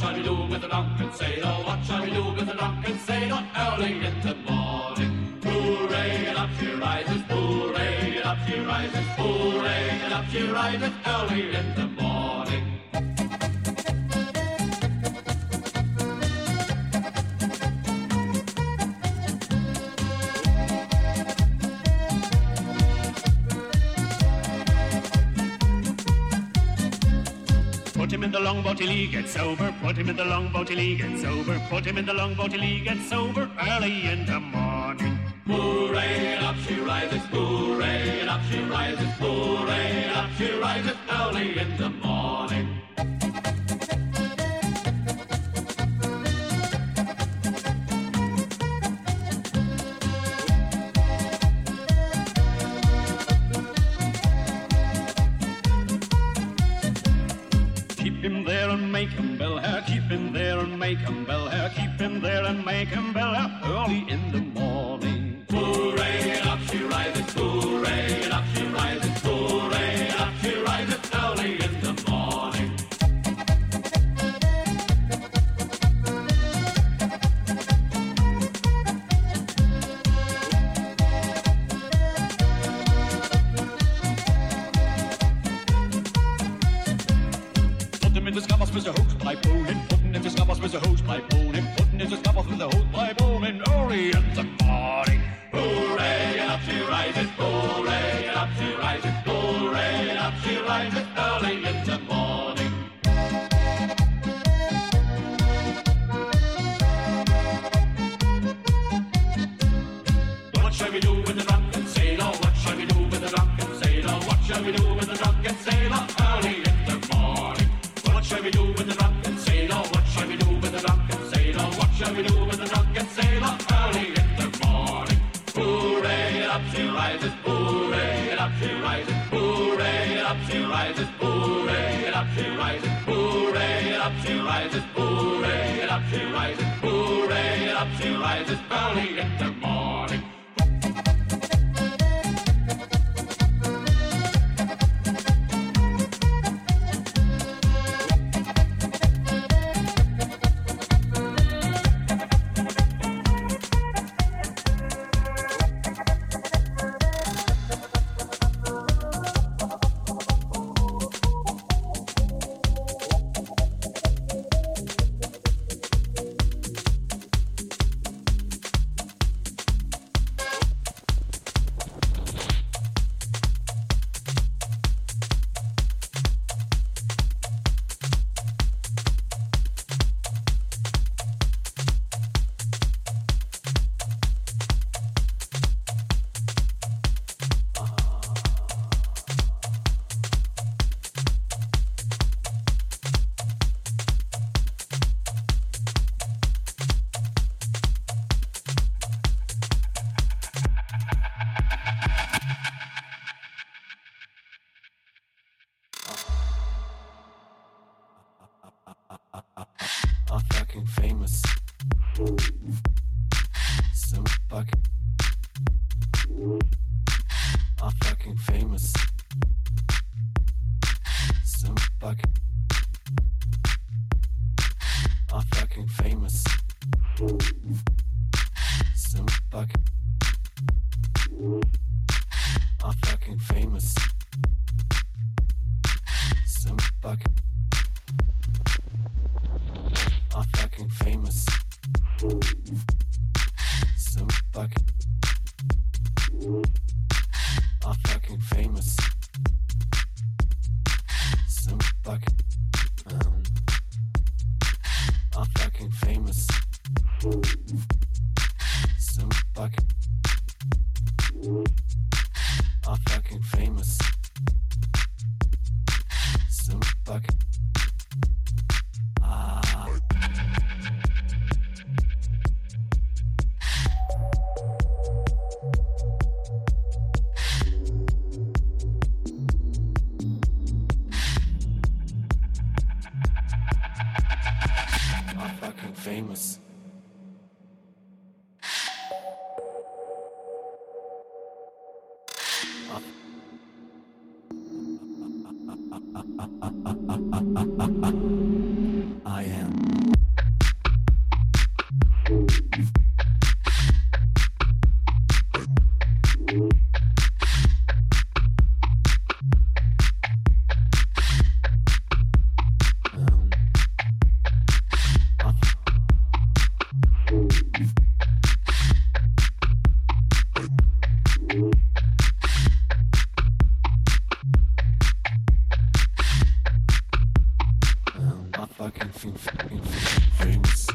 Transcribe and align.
shall 0.00 0.16
we 0.16 0.22
do 0.22 0.34
with 0.50 0.62
the 0.62 0.68
rock 0.68 0.86
and 0.98 1.14
sailor? 1.14 1.54
What 1.66 1.84
shall 1.84 2.02
we 2.02 2.10
do 2.10 2.24
with 2.32 2.46
the 2.46 2.54
rock 2.54 2.88
and 2.88 3.00
sailor? 3.00 3.42
Early 3.66 3.92
in 4.08 4.20
the 4.22 4.34
morning. 4.48 5.12
Hooray, 5.44 6.26
and 6.28 6.38
up 6.38 6.50
she 6.58 6.72
rises. 6.72 7.22
Hooray, 7.28 8.16
and 8.16 8.24
up 8.24 8.38
she 8.46 8.60
rises. 8.60 9.06
Hooray, 9.18 10.00
and 10.04 10.12
up 10.14 10.24
she 10.30 10.42
rises. 10.48 10.92
Early 11.06 11.54
in 11.54 11.74
the 11.74 11.86
morning. 11.86 12.19
Till 28.78 28.88
he 28.88 29.06
gets 29.06 29.32
sober. 29.32 29.74
Put 29.82 29.96
him 29.96 30.08
in 30.08 30.16
the 30.16 30.24
longboat 30.24 30.68
till 30.68 30.78
he 30.78 30.96
gets 30.96 31.22
sober. 31.22 31.60
Put 31.68 31.84
him 31.84 31.98
in 31.98 32.06
the 32.06 32.14
longboat 32.14 32.50
till 32.50 32.60
he 32.60 32.80
gets 32.80 33.08
sober 33.08 33.50
early 33.68 34.06
in 34.06 34.26
the 34.26 34.40
morning. 34.40 35.18
Hooray, 35.46 36.36
up 36.36 36.56
she 36.66 36.74
rises, 36.80 37.22
hooray, 37.32 38.22
up 38.22 38.40
she 38.50 38.60
rises, 38.60 39.12
hooray, 39.18 40.08
up 40.08 40.30
she 40.38 40.52
rises 40.52 40.96
early 41.10 41.58
in 41.58 41.76
the 41.76 41.89
Campbell 62.86 63.36
early 63.64 64.06
in 64.08 64.29
up 134.00 134.12
she 134.24 134.32
rises, 134.38 134.82
hooray, 134.94 135.82
up 135.82 136.02
she 136.10 136.24
rises, 136.32 136.64
hooray, 136.80 137.70
up 137.70 137.88
she 138.00 138.08
rises, 138.14 138.58
belly 138.70 139.08
hit 139.18 139.38
the 139.38 139.50
morn. 139.60 139.99
fucking, 222.00 222.32
I'm 225.32 225.42
fucking 225.52 225.88
famous. 225.88 226.44
famous. 330.38 330.86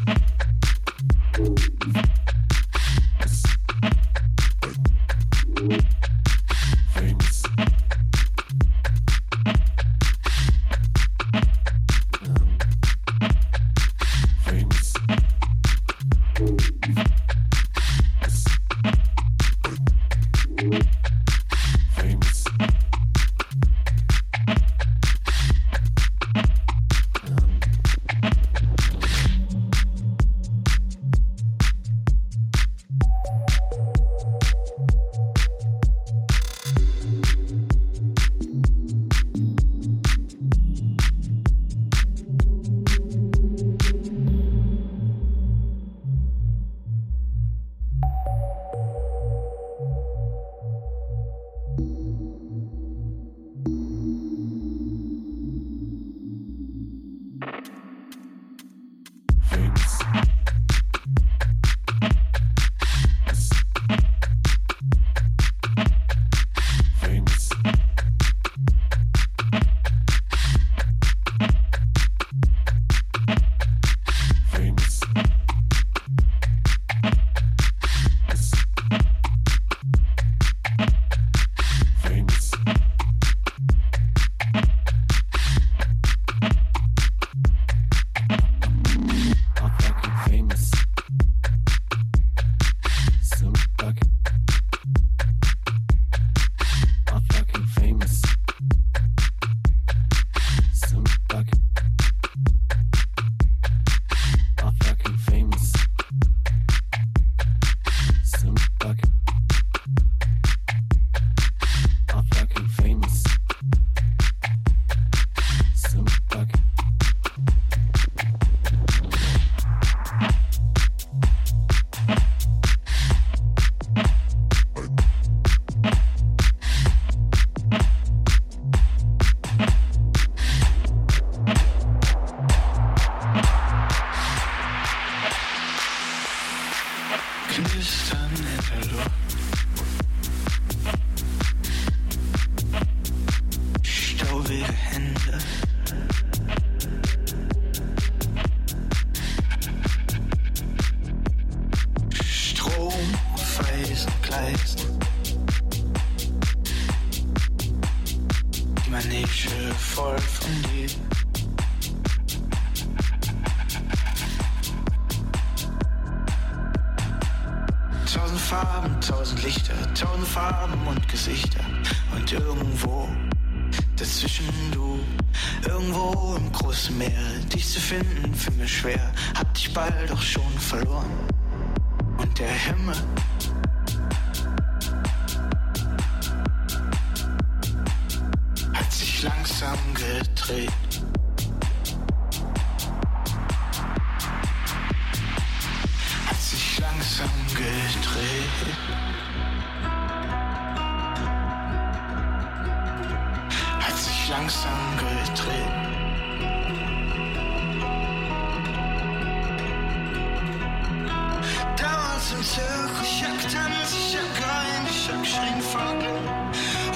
Ich 213.06 213.24
hab 213.24 213.38
getanzt, 213.38 213.96
ich 213.96 214.18
hab 214.18 214.36
geweint, 214.36 214.90
ich 214.90 215.10
hab 215.10 215.22
geschrien. 215.22 215.62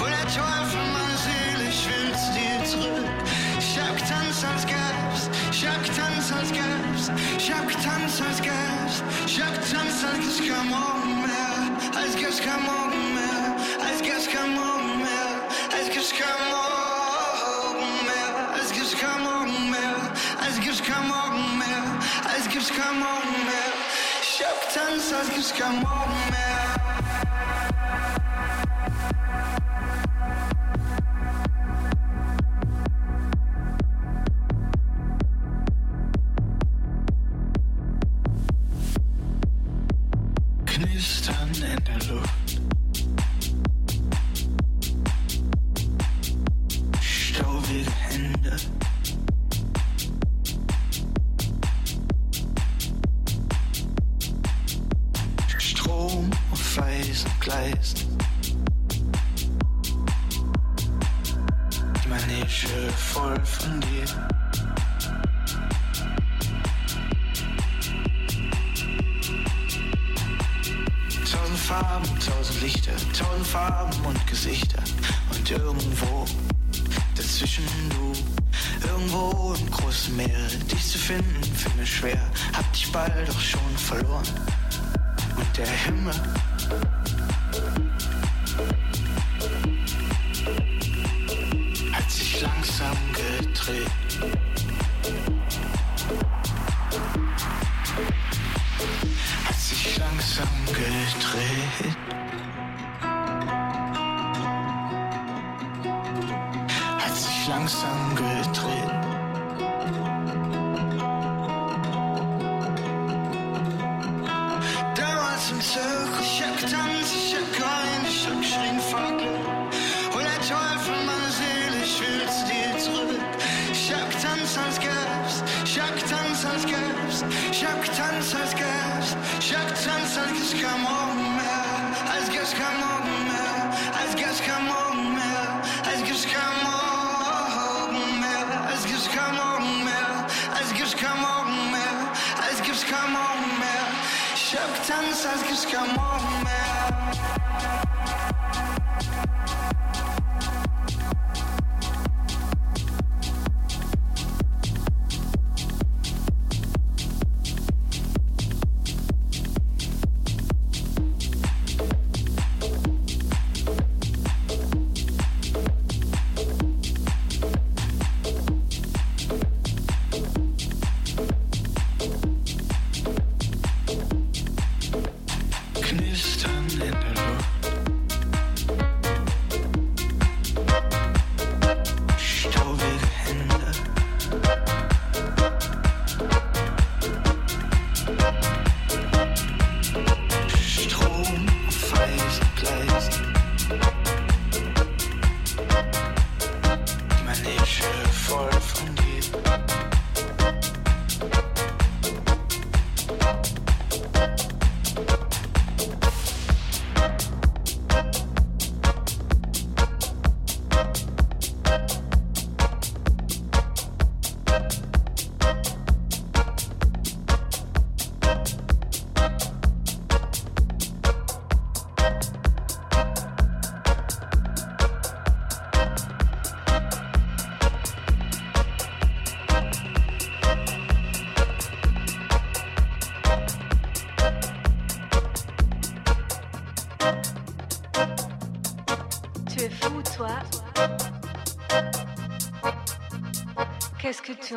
Oh, 0.00 0.06
der 0.06 0.26
Teufel, 0.26 0.84
meine 0.94 1.16
Seele, 1.24 1.68
ich 1.68 1.86
zu 2.18 2.32
dir 2.34 2.64
zurück. 2.64 3.06
Ich 3.58 3.78
hab 3.78 3.92
als 3.92 4.66
gäb's, 4.66 5.30
ich 5.52 5.66
hab 5.66 5.78
als 5.78 6.52
gäb's, 6.52 7.10
ich 7.38 7.52
hab 7.52 7.64
als 7.66 8.42
gäb's, 8.42 9.02
ich 9.26 9.40
hab 9.40 9.54
als 9.56 10.00
gäb's 10.16 10.38
kein 10.48 10.68
Morgen 10.68 11.22
mehr, 11.22 11.78
als 11.96 12.16
gäb's 12.16 12.40
kein 12.40 12.62
Morgen 12.64 13.14
mehr, 13.14 13.56
als 13.88 14.02
gäb's 14.02 14.28
kein 14.28 14.54
Morgen 21.08 21.58
mehr, 21.58 21.84
als 22.32 22.48
gäb's 22.48 22.70
kein 22.72 22.98
Morgen 22.98 23.44
mehr. 23.46 23.79
Шептан 24.40 25.00
сазгишка 25.00 25.66
момент 25.66 26.80
langsam 107.60 108.14
gedreht. 108.14 108.90
Damals 114.94 115.50
im 115.50 115.60
Zirkus, 115.60 116.26
ich 116.26 116.42
hab 116.42 116.56
getanzt, 116.56 117.14
ich 117.14 117.36
hab 117.36 117.52
geweint, 117.52 118.06
ich 118.08 118.26
hab 118.26 118.40
geschrien, 118.40 118.80
fuck. 118.90 119.20
Hol 120.14 120.22
der 120.22 120.40
Teufel 120.40 120.96
meine 121.06 121.30
Seele, 121.38 121.84
ich 121.84 122.00
will 122.00 122.26
zu 122.36 122.42
dir 122.50 122.78
zurück. 122.78 123.20
Ich 123.72 123.92
hab 123.92 124.08
getanzt, 124.10 124.58
als 124.58 124.78
gäb's, 124.80 125.34
ich 125.64 125.80
hab 125.80 125.94
getanzt, 125.94 126.46
als 126.46 126.64
gäb's, 126.64 127.24
ich 127.50 127.64
hab 127.64 127.82
getanzt, 127.82 128.34
als 128.40 128.54
gäb's, 128.54 129.16
ich 129.40 129.54
hab 129.54 129.68
getanzt, 129.68 130.18
als 130.18 130.32
gäb's 130.32 130.52
kein 130.62 130.80
Morgen 130.82 131.36
mehr, 131.36 132.12
als 132.14 132.30
gäb's 132.30 132.52
kein 132.52 132.76
Morgen 132.80 133.10
mehr, 133.10 133.19
danzas 145.00 145.42
que 145.42 145.52
escamou-me 145.54 147.39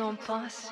on 0.04 0.16
passe. 0.18 0.63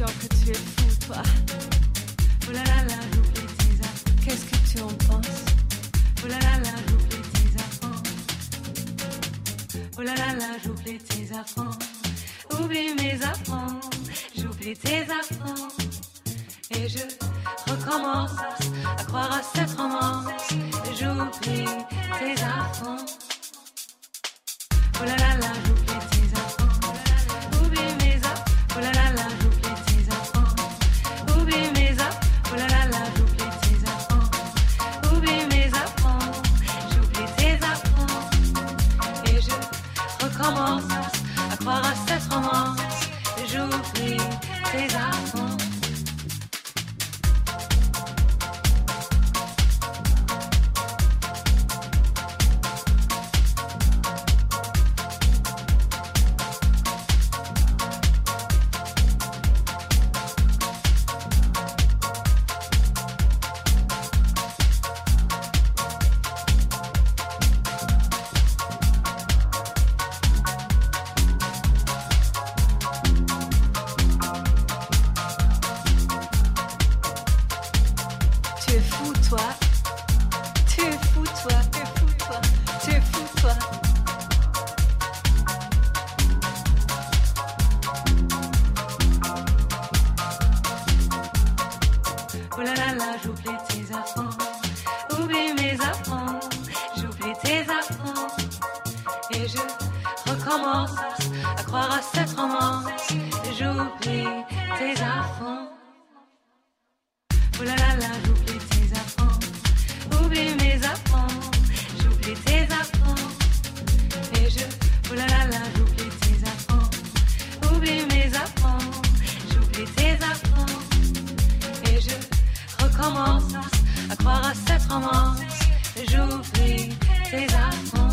Que 0.00 0.06
tu 0.28 0.50
es 0.50 0.54
fou, 0.54 1.06
toi. 1.06 1.22
Oh 2.48 2.52
là 2.52 2.64
là 2.64 2.84
là, 2.88 2.96
j'oublie 3.12 3.46
tes 3.58 3.84
affaires. 3.84 4.14
Qu'est-ce 4.24 4.44
que 4.46 4.56
tu 4.72 4.82
en 4.82 4.88
penses 4.88 5.44
Oh 6.24 6.26
là 6.26 6.38
là 6.38 6.72
j'oublie 6.88 7.20
tes 7.34 7.54
affaires. 7.60 8.02
Oh 9.98 10.02
là 10.02 10.14
là 10.14 10.34
là, 10.38 10.46
j'oublie 10.64 10.96
tes 10.96 11.36
affaires. 11.36 11.78
Oublie 12.58 12.94
mes 12.94 13.22
affaires, 13.22 13.80
j'oublie 14.38 14.74
tes 14.74 15.02
affaires. 15.02 15.68
Et 16.70 16.88
je 16.88 17.04
recommence 17.70 18.30
à 18.98 19.04
croire 19.04 19.32
à 19.34 19.42
cette 19.42 19.76
romance. 19.78 20.28
J'oublie 20.98 21.66
tes 22.18 22.42
affaires. 22.42 23.04
Oh 24.98 25.04
là 25.04 25.16
là 25.16 25.36
là, 25.36 25.52
à 101.60 101.62
croire 101.62 101.92
à 101.92 102.00
cette 102.02 102.38
romance. 102.38 102.86
J'oublie 103.58 104.26
tes 104.78 104.92
affaires. 104.92 105.68
Oh 107.58 107.64
là 107.64 107.76
là 107.76 107.96
là, 108.02 108.10
j'oublie 108.24 108.58
tes 108.70 108.86
affaires. 109.00 109.38
Oublie 110.22 110.54
mes 110.60 110.76
affaires. 110.76 111.36
J'oublie 112.00 112.34
tes 112.46 112.62
affaires. 112.80 113.30
Et 114.36 114.50
je, 114.50 114.64
oh 115.10 115.14
là 115.14 115.26
là 115.26 115.42
là, 115.52 115.62
j'oublie 115.76 116.10
tes 116.22 116.38
affaires. 116.52 117.72
Oublie 117.72 118.06
mes 118.06 118.28
affaires. 118.44 119.02
J'oublie 119.50 119.90
tes 119.96 120.14
affaires. 120.32 120.80
Et 121.88 122.00
je 122.00 122.16
recommence 122.82 123.52
à 124.10 124.16
croire 124.16 124.46
à 124.46 124.54
cette 124.54 124.90
romance. 124.90 125.40
J'oublie 126.08 126.96
tes 127.30 127.44
affaires. 127.44 128.09